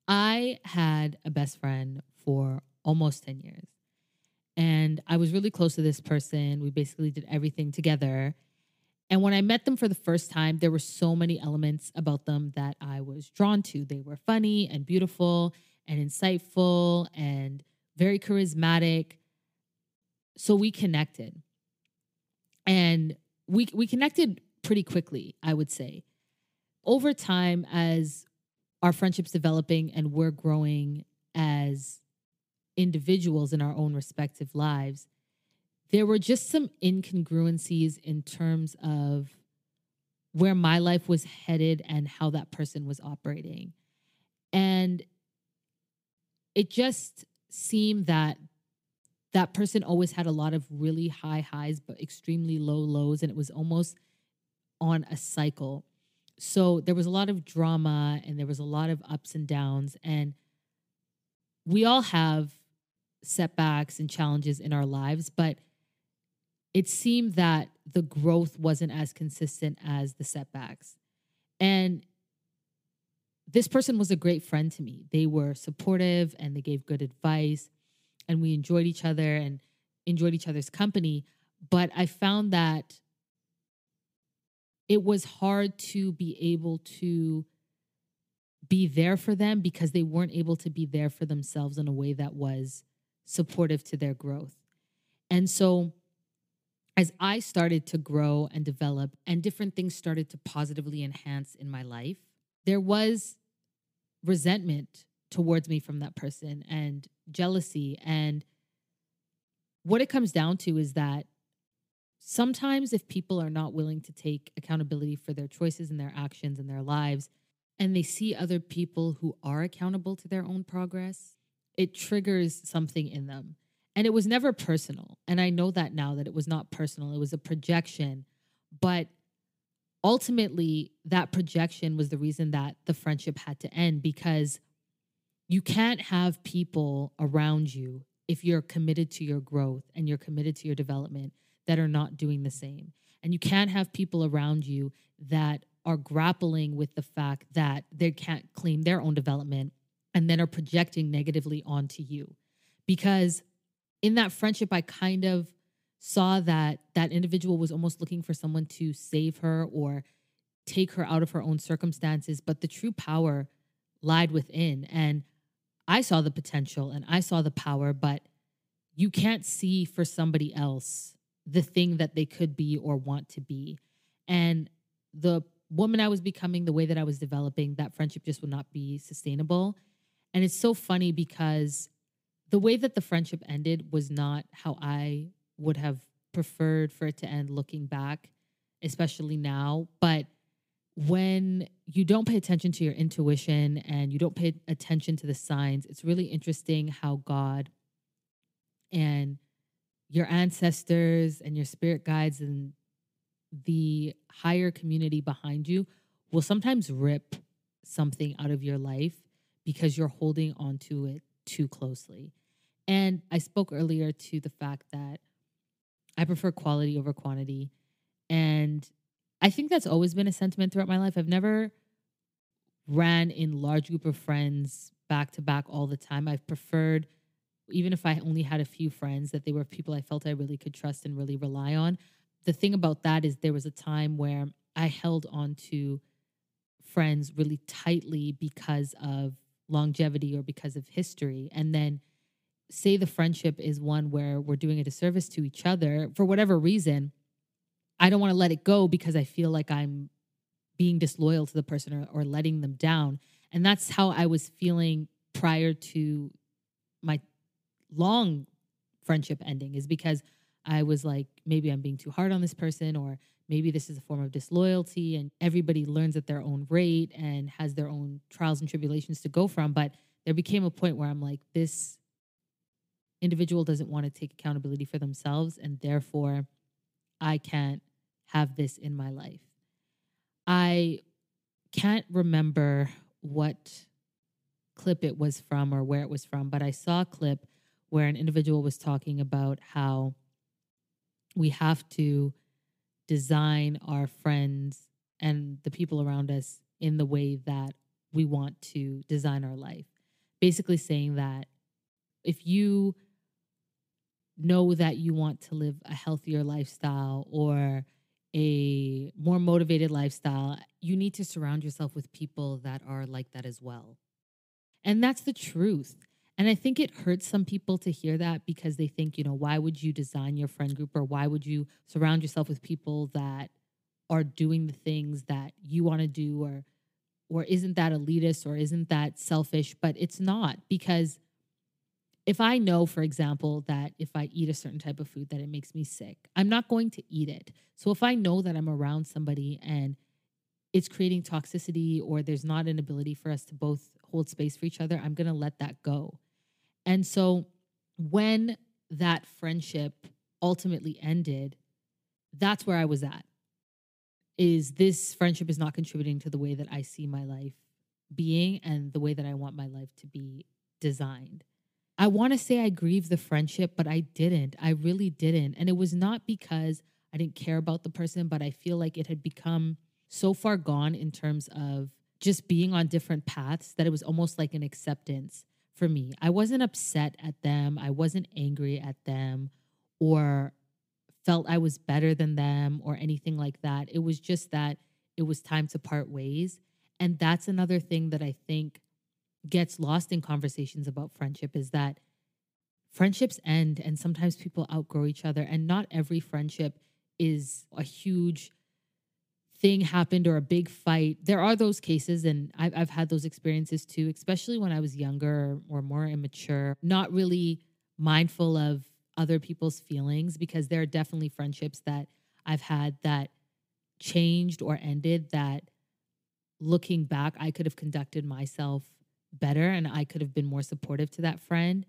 I 0.09 0.57
had 0.65 1.19
a 1.23 1.29
best 1.29 1.59
friend 1.59 2.01
for 2.25 2.63
almost 2.83 3.23
10 3.25 3.41
years. 3.41 3.67
And 4.57 5.01
I 5.07 5.17
was 5.17 5.31
really 5.31 5.51
close 5.51 5.75
to 5.75 5.83
this 5.83 6.01
person. 6.01 6.61
We 6.61 6.71
basically 6.71 7.11
did 7.11 7.25
everything 7.29 7.71
together. 7.71 8.35
And 9.11 9.21
when 9.21 9.33
I 9.33 9.41
met 9.41 9.65
them 9.65 9.77
for 9.77 9.87
the 9.87 9.95
first 9.95 10.31
time, 10.31 10.57
there 10.57 10.71
were 10.71 10.79
so 10.79 11.15
many 11.15 11.39
elements 11.39 11.91
about 11.95 12.25
them 12.25 12.53
that 12.55 12.75
I 12.81 13.01
was 13.01 13.29
drawn 13.29 13.61
to. 13.63 13.85
They 13.85 14.01
were 14.01 14.15
funny 14.15 14.67
and 14.67 14.85
beautiful 14.85 15.53
and 15.87 15.99
insightful 15.99 17.07
and 17.15 17.63
very 17.95 18.17
charismatic. 18.17 19.13
So 20.37 20.55
we 20.55 20.71
connected. 20.71 21.41
And 22.65 23.15
we 23.47 23.67
we 23.73 23.87
connected 23.87 24.41
pretty 24.63 24.83
quickly, 24.83 25.35
I 25.41 25.53
would 25.53 25.71
say. 25.71 26.03
Over 26.83 27.13
time 27.13 27.65
as 27.71 28.25
our 28.81 28.93
friendships 28.93 29.31
developing 29.31 29.91
and 29.91 30.11
we're 30.11 30.31
growing 30.31 31.05
as 31.35 31.99
individuals 32.77 33.53
in 33.53 33.61
our 33.61 33.75
own 33.75 33.93
respective 33.93 34.55
lives, 34.55 35.07
there 35.91 36.05
were 36.05 36.19
just 36.19 36.49
some 36.49 36.69
incongruencies 36.83 37.97
in 37.99 38.21
terms 38.21 38.75
of 38.83 39.29
where 40.31 40.55
my 40.55 40.79
life 40.79 41.09
was 41.09 41.23
headed 41.23 41.81
and 41.87 42.07
how 42.07 42.29
that 42.29 42.51
person 42.51 42.85
was 42.85 42.99
operating. 43.01 43.73
And 44.53 45.03
it 46.55 46.69
just 46.69 47.25
seemed 47.49 48.05
that 48.05 48.37
that 49.33 49.53
person 49.53 49.83
always 49.83 50.13
had 50.13 50.25
a 50.25 50.31
lot 50.31 50.53
of 50.53 50.65
really 50.69 51.07
high 51.07 51.41
highs, 51.41 51.79
but 51.79 51.99
extremely 52.01 52.57
low 52.57 52.77
lows. 52.77 53.21
And 53.21 53.31
it 53.31 53.35
was 53.35 53.49
almost 53.49 53.97
on 54.81 55.05
a 55.11 55.17
cycle. 55.17 55.85
So 56.41 56.79
there 56.79 56.95
was 56.95 57.05
a 57.05 57.11
lot 57.11 57.29
of 57.29 57.45
drama 57.45 58.21
and 58.25 58.39
there 58.39 58.47
was 58.47 58.59
a 58.59 58.63
lot 58.63 58.89
of 58.89 59.01
ups 59.09 59.35
and 59.35 59.47
downs. 59.47 59.97
And 60.03 60.33
we 61.65 61.85
all 61.85 62.01
have 62.01 62.51
setbacks 63.23 63.99
and 63.99 64.09
challenges 64.09 64.59
in 64.59 64.73
our 64.73 64.85
lives, 64.85 65.29
but 65.29 65.57
it 66.73 66.87
seemed 66.87 67.33
that 67.33 67.67
the 67.91 68.01
growth 68.01 68.57
wasn't 68.57 68.91
as 68.91 69.11
consistent 69.11 69.77
as 69.85 70.13
the 70.13 70.23
setbacks. 70.23 70.95
And 71.59 72.05
this 73.51 73.67
person 73.67 73.97
was 73.97 74.11
a 74.11 74.15
great 74.15 74.43
friend 74.43 74.71
to 74.73 74.81
me. 74.83 75.05
They 75.11 75.25
were 75.25 75.55
supportive 75.55 76.35
and 76.39 76.55
they 76.55 76.61
gave 76.61 76.85
good 76.85 77.01
advice, 77.01 77.69
and 78.27 78.41
we 78.41 78.53
enjoyed 78.53 78.85
each 78.85 79.03
other 79.03 79.35
and 79.35 79.59
enjoyed 80.05 80.33
each 80.33 80.47
other's 80.47 80.69
company. 80.69 81.25
But 81.69 81.89
I 81.95 82.05
found 82.05 82.53
that 82.53 82.99
it 84.89 85.03
was 85.03 85.23
hard 85.23 85.77
to 85.77 86.11
be 86.11 86.35
able 86.53 86.79
to 86.79 87.45
be 88.67 88.87
there 88.87 89.15
for 89.15 89.35
them 89.35 89.61
because 89.61 89.91
they 89.91 90.03
weren't 90.03 90.33
able 90.33 90.55
to 90.57 90.69
be 90.69 90.85
there 90.85 91.09
for 91.09 91.25
themselves 91.25 91.77
in 91.77 91.87
a 91.87 91.91
way 91.91 92.11
that 92.13 92.33
was 92.33 92.83
supportive 93.25 93.83
to 93.83 93.97
their 93.97 94.15
growth. 94.15 94.55
And 95.29 95.49
so, 95.49 95.93
as 96.97 97.13
I 97.19 97.39
started 97.39 97.85
to 97.87 97.97
grow 97.97 98.49
and 98.51 98.65
develop, 98.65 99.15
and 99.25 99.41
different 99.41 99.75
things 99.75 99.95
started 99.95 100.29
to 100.31 100.37
positively 100.39 101.03
enhance 101.03 101.55
in 101.55 101.69
my 101.69 101.83
life, 101.83 102.17
there 102.65 102.79
was 102.79 103.37
resentment 104.25 105.05
towards 105.31 105.69
me 105.69 105.79
from 105.79 105.99
that 105.99 106.15
person 106.15 106.65
and 106.69 107.07
jealousy. 107.31 107.97
And 108.03 108.43
what 109.83 110.01
it 110.01 110.09
comes 110.09 110.31
down 110.31 110.57
to 110.57 110.77
is 110.77 110.93
that 110.93 111.25
sometimes 112.19 112.93
if 112.93 113.07
people 113.07 113.41
are 113.41 113.49
not 113.49 113.73
willing 113.73 114.01
to 114.01 114.11
take 114.11 114.51
accountability 114.57 115.15
for 115.15 115.33
their 115.33 115.47
choices 115.47 115.89
and 115.89 115.99
their 115.99 116.13
actions 116.15 116.59
and 116.59 116.69
their 116.69 116.81
lives, 116.81 117.29
and 117.79 117.95
they 117.95 118.03
see 118.03 118.35
other 118.35 118.59
people 118.59 119.17
who 119.21 119.35
are 119.41 119.63
accountable 119.63 120.15
to 120.17 120.27
their 120.27 120.43
own 120.43 120.63
progress, 120.63 121.37
it 121.77 121.95
triggers 121.95 122.61
something 122.69 123.07
in 123.07 123.27
them. 123.27 123.55
And 123.95 124.05
it 124.05 124.13
was 124.13 124.27
never 124.27 124.53
personal. 124.53 125.17
And 125.27 125.41
I 125.41 125.49
know 125.49 125.71
that 125.71 125.93
now 125.93 126.15
that 126.15 126.27
it 126.27 126.33
was 126.33 126.47
not 126.47 126.71
personal, 126.71 127.13
it 127.13 127.19
was 127.19 127.33
a 127.33 127.37
projection. 127.37 128.25
But 128.81 129.07
ultimately, 130.03 130.91
that 131.05 131.31
projection 131.31 131.97
was 131.97 132.09
the 132.09 132.17
reason 132.17 132.51
that 132.51 132.75
the 132.85 132.93
friendship 132.93 133.39
had 133.39 133.59
to 133.61 133.73
end 133.73 134.01
because 134.01 134.59
you 135.47 135.61
can't 135.61 136.01
have 136.01 136.43
people 136.43 137.13
around 137.19 137.73
you 137.73 138.03
if 138.27 138.43
you're 138.43 138.61
committed 138.61 139.09
to 139.09 139.23
your 139.23 139.39
growth 139.39 139.83
and 139.95 140.07
you're 140.07 140.17
committed 140.17 140.55
to 140.57 140.67
your 140.67 140.75
development 140.75 141.33
that 141.69 141.77
are 141.77 141.87
not 141.87 142.17
doing 142.17 142.41
the 142.41 142.49
same. 142.49 142.93
And 143.21 143.31
you 143.31 143.37
can't 143.37 143.69
have 143.69 143.93
people 143.93 144.25
around 144.25 144.65
you 144.65 144.91
that 145.27 145.65
are 145.85 145.97
grappling 145.97 146.75
with 146.75 146.95
the 146.95 147.03
fact 147.03 147.45
that 147.53 147.83
they 147.91 148.09
can't 148.09 148.51
claim 148.55 148.81
their 148.81 148.99
own 148.99 149.13
development 149.13 149.71
and 150.15 150.27
then 150.27 150.41
are 150.41 150.47
projecting 150.47 151.11
negatively 151.11 151.61
onto 151.67 152.01
you. 152.01 152.33
Because 152.87 153.43
in 154.01 154.15
that 154.15 154.31
friendship, 154.31 154.69
I 154.73 154.81
kind 154.81 155.25
of 155.25 155.47
saw 155.99 156.39
that 156.39 156.79
that 156.95 157.11
individual 157.11 157.59
was 157.59 157.71
almost 157.71 157.99
looking 157.99 158.23
for 158.23 158.33
someone 158.33 158.65
to 158.65 158.91
save 158.91 159.37
her 159.37 159.67
or 159.71 160.03
take 160.65 160.93
her 160.93 161.05
out 161.05 161.21
of 161.21 161.31
her 161.31 161.41
own 161.43 161.59
circumstances, 161.59 162.41
but 162.41 162.61
the 162.61 162.67
true 162.67 162.91
power 162.91 163.47
lied 164.01 164.31
within. 164.31 164.85
And 164.85 165.21
I 165.87 166.01
saw 166.01 166.21
the 166.21 166.31
potential 166.31 166.89
and 166.89 167.05
I 167.07 167.19
saw 167.19 167.43
the 167.43 167.51
power, 167.51 167.93
but 167.93 168.23
you 168.95 169.11
can't 169.11 169.45
see 169.45 169.85
for 169.85 170.03
somebody 170.03 170.51
else 170.55 171.13
the 171.49 171.61
thing 171.61 171.97
that 171.97 172.15
they 172.15 172.25
could 172.25 172.55
be 172.55 172.77
or 172.77 172.97
want 172.97 173.29
to 173.29 173.41
be. 173.41 173.77
And 174.27 174.69
the 175.13 175.41
woman 175.69 175.99
I 175.99 176.07
was 176.07 176.21
becoming, 176.21 176.65
the 176.65 176.73
way 176.73 176.85
that 176.85 176.97
I 176.97 177.03
was 177.03 177.19
developing, 177.19 177.75
that 177.75 177.93
friendship 177.93 178.23
just 178.23 178.41
would 178.41 178.49
not 178.49 178.71
be 178.71 178.97
sustainable. 178.97 179.75
And 180.33 180.43
it's 180.43 180.59
so 180.59 180.73
funny 180.73 181.11
because 181.11 181.89
the 182.49 182.59
way 182.59 182.77
that 182.77 182.95
the 182.95 183.01
friendship 183.01 183.41
ended 183.47 183.87
was 183.91 184.11
not 184.11 184.45
how 184.51 184.77
I 184.81 185.27
would 185.57 185.77
have 185.77 185.99
preferred 186.33 186.91
for 186.93 187.07
it 187.07 187.17
to 187.17 187.27
end 187.27 187.49
looking 187.49 187.85
back, 187.85 188.29
especially 188.83 189.37
now. 189.37 189.87
But 189.99 190.25
when 190.95 191.67
you 191.85 192.05
don't 192.05 192.27
pay 192.27 192.37
attention 192.37 192.71
to 192.73 192.83
your 192.83 192.93
intuition 192.93 193.77
and 193.79 194.11
you 194.11 194.19
don't 194.19 194.35
pay 194.35 194.53
attention 194.67 195.15
to 195.17 195.27
the 195.27 195.33
signs, 195.33 195.85
it's 195.85 196.03
really 196.03 196.25
interesting 196.25 196.89
how 196.89 197.21
God 197.25 197.69
and 198.91 199.37
your 200.09 200.27
ancestors 200.27 201.41
and 201.41 201.55
your 201.55 201.65
spirit 201.65 202.03
guides 202.03 202.39
and 202.39 202.73
the 203.65 204.13
higher 204.31 204.71
community 204.71 205.21
behind 205.21 205.67
you 205.67 205.87
will 206.31 206.41
sometimes 206.41 206.91
rip 206.91 207.35
something 207.83 208.35
out 208.39 208.51
of 208.51 208.63
your 208.63 208.77
life 208.77 209.15
because 209.65 209.97
you're 209.97 210.07
holding 210.07 210.53
on 210.57 210.77
to 210.77 211.05
it 211.05 211.21
too 211.45 211.67
closely. 211.67 212.31
And 212.87 213.21
I 213.31 213.37
spoke 213.37 213.71
earlier 213.71 214.11
to 214.11 214.39
the 214.39 214.49
fact 214.49 214.85
that 214.91 215.19
I 216.17 216.25
prefer 216.25 216.51
quality 216.51 216.97
over 216.97 217.13
quantity. 217.13 217.71
And 218.29 218.87
I 219.41 219.49
think 219.49 219.69
that's 219.69 219.87
always 219.87 220.13
been 220.13 220.27
a 220.27 220.31
sentiment 220.31 220.73
throughout 220.73 220.87
my 220.87 220.97
life. 220.97 221.13
I've 221.17 221.27
never 221.27 221.71
ran 222.87 223.31
in 223.31 223.61
large 223.61 223.89
group 223.89 224.05
of 224.05 224.17
friends 224.17 224.91
back 225.07 225.31
to 225.31 225.41
back 225.41 225.65
all 225.69 225.87
the 225.87 225.97
time. 225.97 226.27
I've 226.27 226.45
preferred, 226.45 227.07
even 227.71 227.93
if 227.93 228.05
I 228.05 228.19
only 228.23 228.43
had 228.43 228.61
a 228.61 228.65
few 228.65 228.89
friends, 228.89 229.31
that 229.31 229.45
they 229.45 229.51
were 229.51 229.65
people 229.65 229.93
I 229.93 230.01
felt 230.01 230.27
I 230.27 230.31
really 230.31 230.57
could 230.57 230.73
trust 230.73 231.05
and 231.05 231.17
really 231.17 231.37
rely 231.37 231.75
on. 231.75 231.97
The 232.45 232.53
thing 232.53 232.73
about 232.73 233.03
that 233.03 233.25
is 233.25 233.37
there 233.37 233.53
was 233.53 233.65
a 233.65 233.71
time 233.71 234.17
where 234.17 234.45
I 234.75 234.87
held 234.87 235.25
on 235.31 235.55
to 235.69 236.01
friends 236.81 237.33
really 237.35 237.59
tightly 237.67 238.31
because 238.31 238.95
of 239.01 239.33
longevity 239.67 240.35
or 240.37 240.41
because 240.41 240.75
of 240.75 240.87
history. 240.87 241.49
And 241.53 241.73
then 241.73 241.99
say 242.71 242.97
the 242.97 243.07
friendship 243.07 243.59
is 243.59 243.79
one 243.79 244.11
where 244.11 244.39
we're 244.39 244.55
doing 244.55 244.79
a 244.79 244.83
disservice 244.83 245.27
to 245.29 245.45
each 245.45 245.65
other 245.65 246.09
for 246.15 246.25
whatever 246.25 246.57
reason, 246.57 247.11
I 247.99 248.09
don't 248.09 248.19
want 248.19 248.31
to 248.31 248.37
let 248.37 248.51
it 248.51 248.63
go 248.63 248.87
because 248.87 249.15
I 249.15 249.23
feel 249.23 249.49
like 249.49 249.71
I'm 249.71 250.09
being 250.77 250.99
disloyal 250.99 251.45
to 251.45 251.53
the 251.53 251.63
person 251.63 251.93
or, 251.93 252.07
or 252.13 252.23
letting 252.23 252.61
them 252.61 252.73
down. 252.73 253.19
And 253.51 253.65
that's 253.65 253.89
how 253.89 254.11
I 254.11 254.27
was 254.27 254.51
feeling 254.59 255.07
prior 255.33 255.73
to 255.73 256.31
my 257.01 257.19
long 257.93 258.45
friendship 259.05 259.41
ending, 259.45 259.75
is 259.75 259.87
because 259.87 260.21
I 260.65 260.83
was 260.83 261.03
like, 261.03 261.27
maybe 261.45 261.69
I'm 261.69 261.81
being 261.81 261.97
too 261.97 262.11
hard 262.11 262.31
on 262.31 262.41
this 262.41 262.53
person, 262.53 262.95
or 262.95 263.17
maybe 263.47 263.71
this 263.71 263.89
is 263.89 263.97
a 263.97 264.01
form 264.01 264.21
of 264.21 264.31
disloyalty, 264.31 265.15
and 265.15 265.31
everybody 265.41 265.85
learns 265.85 266.15
at 266.15 266.27
their 266.27 266.41
own 266.41 266.67
rate 266.69 267.11
and 267.17 267.49
has 267.51 267.73
their 267.73 267.89
own 267.89 268.19
trials 268.29 268.61
and 268.61 268.69
tribulations 268.69 269.21
to 269.21 269.29
go 269.29 269.47
from. 269.47 269.73
But 269.73 269.93
there 270.25 270.33
became 270.33 270.63
a 270.63 270.69
point 270.69 270.97
where 270.97 271.09
I'm 271.09 271.21
like, 271.21 271.39
this 271.53 271.97
individual 273.21 273.63
doesn't 273.63 273.89
want 273.89 274.05
to 274.05 274.11
take 274.11 274.33
accountability 274.33 274.85
for 274.85 274.99
themselves, 274.99 275.57
and 275.57 275.79
therefore 275.79 276.45
I 277.19 277.37
can't 277.37 277.81
have 278.27 278.55
this 278.55 278.77
in 278.77 278.95
my 278.95 279.09
life. 279.09 279.41
I 280.45 281.01
can't 281.71 282.05
remember 282.11 282.89
what 283.21 283.85
clip 284.75 285.03
it 285.03 285.17
was 285.17 285.41
from 285.41 285.73
or 285.73 285.83
where 285.83 286.01
it 286.01 286.09
was 286.09 286.25
from, 286.25 286.49
but 286.49 286.61
I 286.61 286.71
saw 286.71 287.01
a 287.01 287.05
clip 287.05 287.45
where 287.89 288.07
an 288.07 288.15
individual 288.15 288.61
was 288.61 288.77
talking 288.77 289.19
about 289.19 289.59
how 289.73 290.13
we 291.35 291.49
have 291.49 291.87
to 291.89 292.33
design 293.07 293.79
our 293.87 294.07
friends 294.07 294.87
and 295.19 295.57
the 295.63 295.71
people 295.71 296.01
around 296.01 296.31
us 296.31 296.61
in 296.79 296.97
the 296.97 297.05
way 297.05 297.35
that 297.45 297.73
we 298.11 298.25
want 298.25 298.59
to 298.61 299.03
design 299.07 299.43
our 299.43 299.55
life. 299.55 299.85
Basically, 300.39 300.77
saying 300.77 301.15
that 301.15 301.47
if 302.23 302.45
you 302.45 302.95
know 304.37 304.73
that 304.73 304.97
you 304.97 305.13
want 305.13 305.41
to 305.41 305.55
live 305.55 305.75
a 305.85 305.93
healthier 305.93 306.43
lifestyle 306.43 307.27
or 307.29 307.85
a 308.35 309.11
more 309.17 309.39
motivated 309.39 309.91
lifestyle, 309.91 310.57
you 310.81 310.95
need 310.95 311.13
to 311.15 311.25
surround 311.25 311.63
yourself 311.63 311.95
with 311.95 312.11
people 312.11 312.57
that 312.63 312.81
are 312.87 313.05
like 313.05 313.31
that 313.33 313.45
as 313.45 313.61
well. 313.61 313.97
And 314.83 315.03
that's 315.03 315.21
the 315.21 315.33
truth. 315.33 315.95
And 316.39 316.47
I 316.47 316.55
think 316.55 316.79
it 316.79 316.95
hurts 316.95 317.27
some 317.27 317.43
people 317.43 317.77
to 317.79 317.91
hear 317.91 318.17
that 318.17 318.45
because 318.45 318.77
they 318.77 318.87
think, 318.87 319.17
you 319.17 319.25
know, 319.25 319.33
why 319.33 319.57
would 319.57 319.83
you 319.83 319.91
design 319.91 320.37
your 320.37 320.47
friend 320.47 320.73
group 320.73 320.95
or 320.95 321.03
why 321.03 321.27
would 321.27 321.45
you 321.45 321.67
surround 321.85 322.21
yourself 322.21 322.47
with 322.47 322.61
people 322.61 323.07
that 323.13 323.51
are 324.09 324.23
doing 324.23 324.65
the 324.65 324.73
things 324.73 325.23
that 325.23 325.51
you 325.61 325.83
want 325.83 325.99
to 325.99 326.07
do 326.07 326.41
or 326.41 326.63
or 327.27 327.43
isn't 327.43 327.75
that 327.75 327.91
elitist 327.91 328.47
or 328.47 328.55
isn't 328.55 328.87
that 328.89 329.19
selfish? 329.19 329.75
But 329.79 329.95
it's 329.99 330.19
not 330.19 330.57
because 330.69 331.19
if 332.25 332.39
I 332.39 332.57
know, 332.57 332.85
for 332.85 333.03
example, 333.03 333.65
that 333.67 333.91
if 333.99 334.09
I 334.15 334.29
eat 334.31 334.49
a 334.49 334.53
certain 334.53 334.79
type 334.79 335.01
of 335.01 335.09
food 335.09 335.29
that 335.29 335.41
it 335.41 335.49
makes 335.49 335.75
me 335.75 335.83
sick, 335.83 336.29
I'm 336.37 336.47
not 336.47 336.69
going 336.69 336.89
to 336.91 337.03
eat 337.09 337.27
it. 337.27 337.51
So 337.75 337.91
if 337.91 338.01
I 338.01 338.15
know 338.15 338.41
that 338.41 338.55
I'm 338.55 338.69
around 338.69 339.07
somebody 339.07 339.59
and 339.61 339.97
it's 340.71 340.87
creating 340.87 341.23
toxicity 341.23 342.01
or 342.01 342.21
there's 342.21 342.45
not 342.45 342.67
an 342.67 342.79
ability 342.79 343.13
for 343.13 343.29
us 343.29 343.43
to 343.45 343.55
both 343.55 343.89
hold 344.09 344.29
space 344.29 344.55
for 344.55 344.65
each 344.65 344.79
other, 344.79 345.01
I'm 345.03 345.13
going 345.13 345.27
to 345.27 345.33
let 345.33 345.59
that 345.59 345.81
go. 345.83 346.17
And 346.89 347.05
so 347.05 347.45
when 347.97 348.57
that 348.89 349.27
friendship 349.27 350.07
ultimately 350.41 350.97
ended, 351.03 351.55
that's 352.35 352.65
where 352.65 352.77
I 352.77 352.85
was 352.85 353.03
at. 353.03 353.25
Is 354.39 354.71
this 354.71 355.13
friendship 355.13 355.51
is 355.51 355.59
not 355.59 355.75
contributing 355.75 356.17
to 356.21 356.31
the 356.31 356.39
way 356.39 356.55
that 356.55 356.67
I 356.71 356.81
see 356.81 357.05
my 357.05 357.25
life 357.25 357.53
being 358.15 358.59
and 358.63 358.91
the 358.91 358.99
way 358.99 359.13
that 359.13 359.25
I 359.27 359.35
want 359.35 359.55
my 359.55 359.67
life 359.67 359.89
to 359.97 360.07
be 360.07 360.47
designed. 360.81 361.43
I 361.99 362.07
want 362.07 362.33
to 362.33 362.39
say 362.39 362.59
I 362.59 362.69
grieved 362.69 363.11
the 363.11 363.17
friendship, 363.17 363.73
but 363.77 363.85
I 363.85 363.99
didn't. 363.99 364.55
I 364.59 364.71
really 364.71 365.11
didn't. 365.11 365.57
And 365.59 365.69
it 365.69 365.77
was 365.77 365.93
not 365.93 366.25
because 366.25 366.81
I 367.13 367.17
didn't 367.17 367.35
care 367.35 367.57
about 367.57 367.83
the 367.83 367.91
person, 367.91 368.27
but 368.27 368.41
I 368.41 368.49
feel 368.49 368.77
like 368.77 368.97
it 368.97 369.05
had 369.05 369.21
become 369.21 369.77
so 370.07 370.33
far 370.33 370.57
gone 370.57 370.95
in 370.95 371.11
terms 371.11 371.49
of 371.55 371.91
just 372.19 372.47
being 372.47 372.73
on 372.73 372.87
different 372.87 373.27
paths 373.27 373.73
that 373.73 373.85
it 373.85 373.91
was 373.91 374.01
almost 374.01 374.39
like 374.39 374.55
an 374.55 374.63
acceptance 374.63 375.43
for 375.79 375.89
me. 375.89 376.11
I 376.21 376.29
wasn't 376.29 376.61
upset 376.61 377.15
at 377.23 377.41
them, 377.41 377.79
I 377.79 377.89
wasn't 377.89 378.27
angry 378.35 378.79
at 378.79 378.97
them 379.05 379.49
or 379.99 380.53
felt 381.25 381.49
I 381.49 381.57
was 381.57 381.77
better 381.77 382.13
than 382.13 382.35
them 382.35 382.81
or 382.83 382.95
anything 382.95 383.37
like 383.37 383.61
that. 383.61 383.89
It 383.91 383.99
was 383.99 384.19
just 384.19 384.51
that 384.51 384.77
it 385.17 385.23
was 385.23 385.41
time 385.41 385.67
to 385.67 385.79
part 385.79 386.09
ways. 386.09 386.59
And 386.99 387.17
that's 387.17 387.47
another 387.47 387.79
thing 387.79 388.09
that 388.09 388.21
I 388.21 388.35
think 388.45 388.81
gets 389.47 389.79
lost 389.79 390.11
in 390.11 390.21
conversations 390.21 390.87
about 390.87 391.11
friendship 391.13 391.55
is 391.55 391.71
that 391.71 391.99
friendships 392.91 393.39
end 393.45 393.79
and 393.83 393.97
sometimes 393.97 394.35
people 394.35 394.67
outgrow 394.73 395.05
each 395.05 395.23
other 395.23 395.41
and 395.41 395.65
not 395.65 395.85
every 395.91 396.19
friendship 396.19 396.77
is 397.17 397.65
a 397.75 397.83
huge 397.83 398.51
thing 399.61 399.81
happened 399.81 400.27
or 400.27 400.37
a 400.37 400.41
big 400.41 400.69
fight 400.69 401.17
there 401.23 401.41
are 401.41 401.55
those 401.55 401.79
cases 401.79 402.25
and 402.25 402.51
I've, 402.57 402.73
I've 402.75 402.89
had 402.89 403.09
those 403.09 403.25
experiences 403.25 403.85
too 403.85 404.11
especially 404.13 404.57
when 404.57 404.71
i 404.71 404.79
was 404.79 404.95
younger 404.95 405.59
or 405.67 405.81
more 405.81 406.05
immature 406.05 406.77
not 406.81 407.11
really 407.11 407.59
mindful 407.97 408.55
of 408.57 408.83
other 409.17 409.39
people's 409.39 409.81
feelings 409.81 410.37
because 410.37 410.69
there 410.69 410.81
are 410.81 410.85
definitely 410.85 411.29
friendships 411.29 411.81
that 411.85 412.07
i've 412.45 412.61
had 412.61 412.97
that 413.03 413.31
changed 413.99 414.61
or 414.61 414.79
ended 414.81 415.29
that 415.31 415.63
looking 416.61 417.03
back 417.03 417.35
i 417.39 417.51
could 417.51 417.65
have 417.65 417.75
conducted 417.75 418.23
myself 418.23 418.83
better 419.33 419.69
and 419.69 419.87
I 419.87 420.05
could 420.05 420.21
have 420.21 420.33
been 420.33 420.45
more 420.45 420.61
supportive 420.61 421.09
to 421.11 421.21
that 421.23 421.39
friend. 421.39 421.85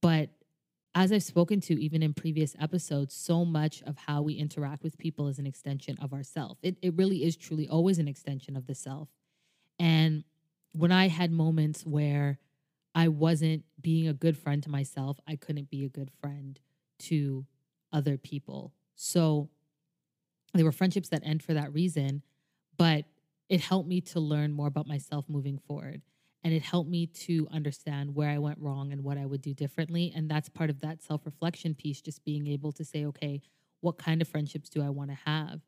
But 0.00 0.30
as 1.04 1.12
I've 1.12 1.22
spoken 1.22 1.60
to 1.60 1.78
even 1.78 2.02
in 2.02 2.14
previous 2.14 2.56
episodes, 2.58 3.14
so 3.14 3.44
much 3.44 3.82
of 3.82 3.94
how 3.98 4.22
we 4.22 4.32
interact 4.32 4.82
with 4.82 4.96
people 4.96 5.28
is 5.28 5.38
an 5.38 5.46
extension 5.46 5.98
of 6.00 6.14
ourself. 6.14 6.56
It, 6.62 6.78
it 6.80 6.94
really 6.96 7.24
is 7.24 7.36
truly 7.36 7.68
always 7.68 7.98
an 7.98 8.08
extension 8.08 8.56
of 8.56 8.66
the 8.66 8.74
self. 8.74 9.10
And 9.78 10.24
when 10.72 10.92
I 10.92 11.08
had 11.08 11.30
moments 11.30 11.84
where 11.84 12.38
I 12.94 13.08
wasn't 13.08 13.64
being 13.78 14.08
a 14.08 14.14
good 14.14 14.38
friend 14.38 14.62
to 14.62 14.70
myself, 14.70 15.20
I 15.28 15.36
couldn't 15.36 15.68
be 15.68 15.84
a 15.84 15.90
good 15.90 16.10
friend 16.22 16.58
to 17.00 17.44
other 17.92 18.16
people. 18.16 18.72
So 18.94 19.50
there 20.54 20.64
were 20.64 20.72
friendships 20.72 21.10
that 21.10 21.20
end 21.22 21.42
for 21.42 21.52
that 21.52 21.74
reason, 21.74 22.22
but 22.78 23.04
it 23.50 23.60
helped 23.60 23.90
me 23.90 24.00
to 24.00 24.20
learn 24.20 24.54
more 24.54 24.68
about 24.68 24.88
myself 24.88 25.26
moving 25.28 25.58
forward 25.58 26.00
and 26.44 26.52
it 26.52 26.62
helped 26.62 26.90
me 26.90 27.06
to 27.06 27.48
understand 27.50 28.14
where 28.14 28.28
I 28.28 28.36
went 28.38 28.58
wrong 28.60 28.92
and 28.92 29.02
what 29.02 29.16
I 29.16 29.24
would 29.24 29.40
do 29.40 29.54
differently. 29.54 30.12
And 30.14 30.30
that's 30.30 30.50
part 30.50 30.68
of 30.68 30.80
that 30.80 31.02
self 31.02 31.24
reflection 31.24 31.74
piece, 31.74 32.02
just 32.02 32.22
being 32.22 32.46
able 32.46 32.70
to 32.72 32.84
say, 32.84 33.06
okay, 33.06 33.40
what 33.80 33.96
kind 33.96 34.20
of 34.20 34.28
friendships 34.28 34.68
do 34.68 34.82
I 34.82 34.90
want 34.90 35.10
to 35.10 35.18
have? 35.24 35.60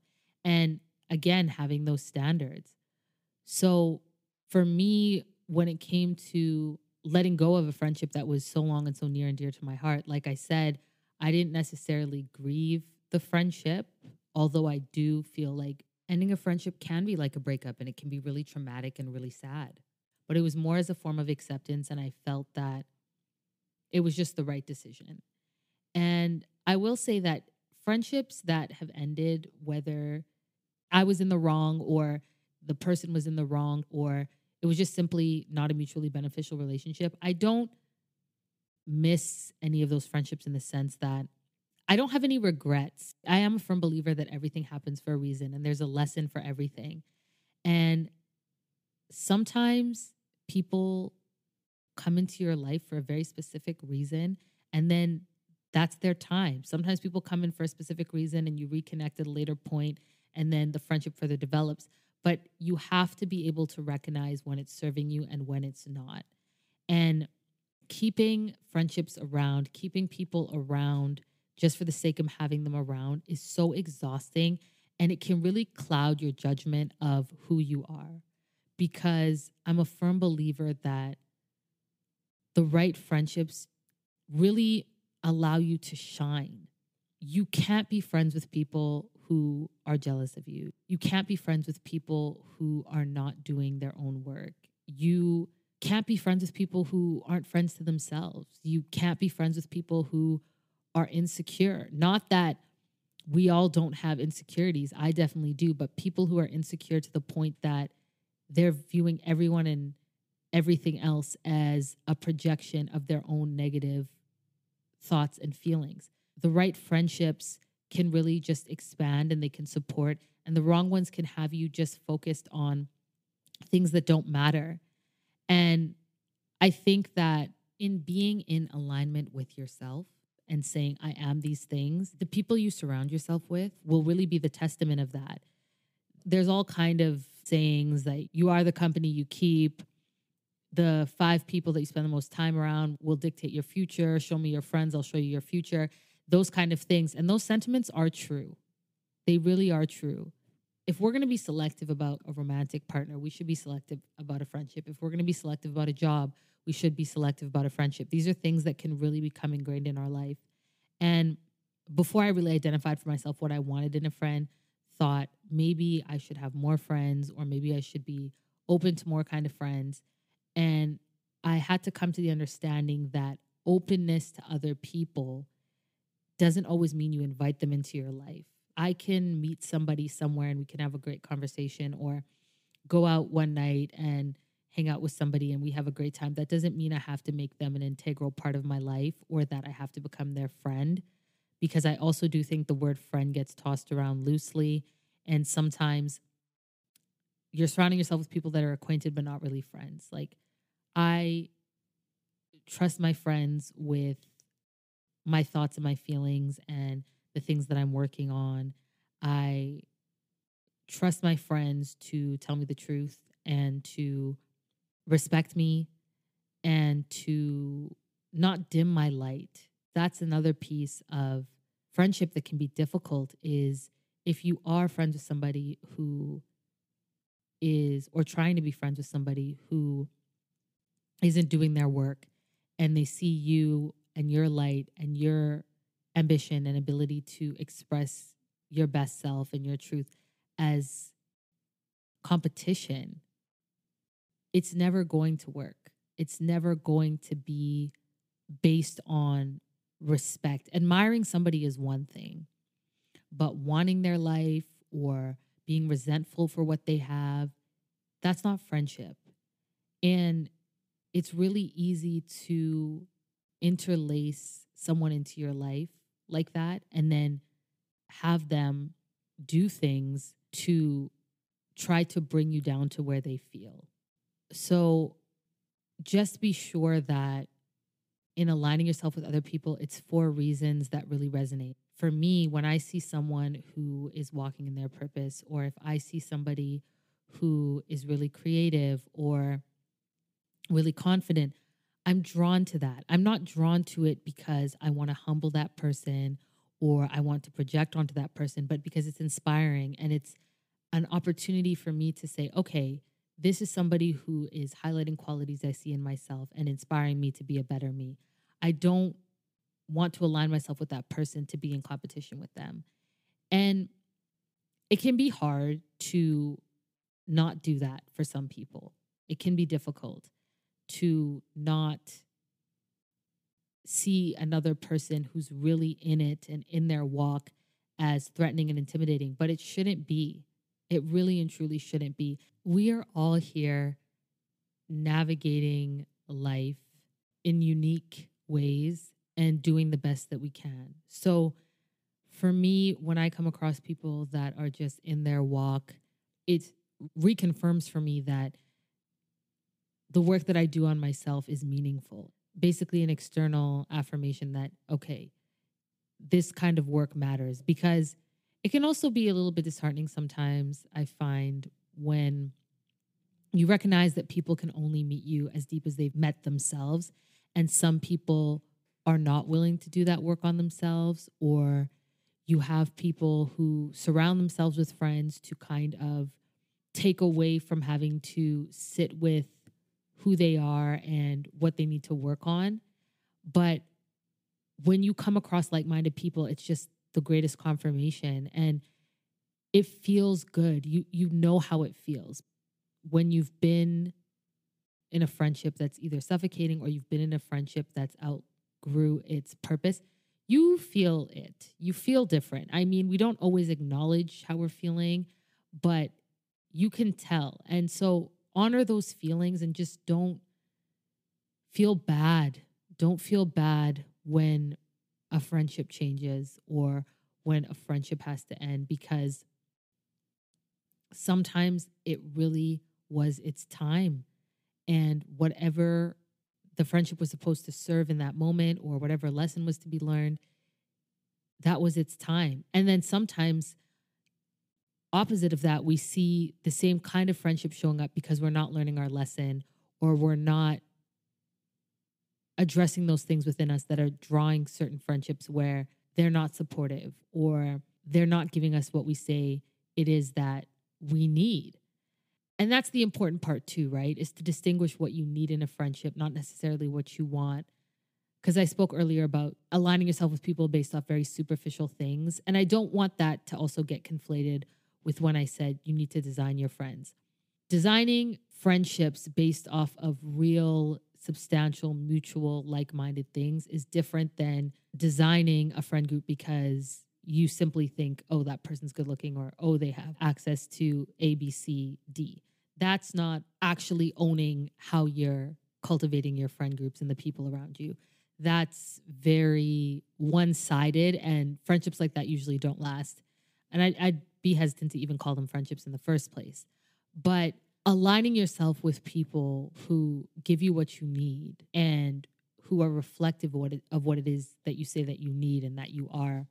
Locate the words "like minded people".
385.71-386.47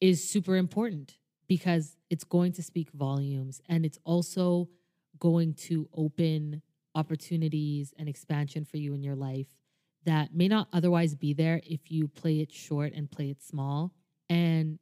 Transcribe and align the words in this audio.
is 0.00 0.28
super 0.28 0.56
important 0.56 1.16
because 1.46 1.96
it's 2.10 2.24
going 2.24 2.52
to 2.52 2.62
speak 2.62 2.90
volumes 2.90 3.60
and 3.68 3.86
it's 3.86 3.98
also 4.04 4.68
going 5.20 5.54
to 5.54 5.88
open 5.94 6.60
opportunities 6.96 7.94
and 7.96 8.08
expansion 8.08 8.64
for 8.64 8.78
you 8.78 8.92
in 8.94 9.02
your 9.02 9.14
life 9.14 9.46
that 10.04 10.34
may 10.34 10.48
not 10.48 10.66
otherwise 10.72 11.14
be 11.14 11.32
there 11.34 11.60
if 11.64 11.90
you 11.90 12.08
play 12.08 12.40
it 12.40 12.52
short 12.52 12.92
and 12.94 13.10
play 13.10 13.30
it 13.30 13.42
small. 13.42 13.92
And 14.28 14.78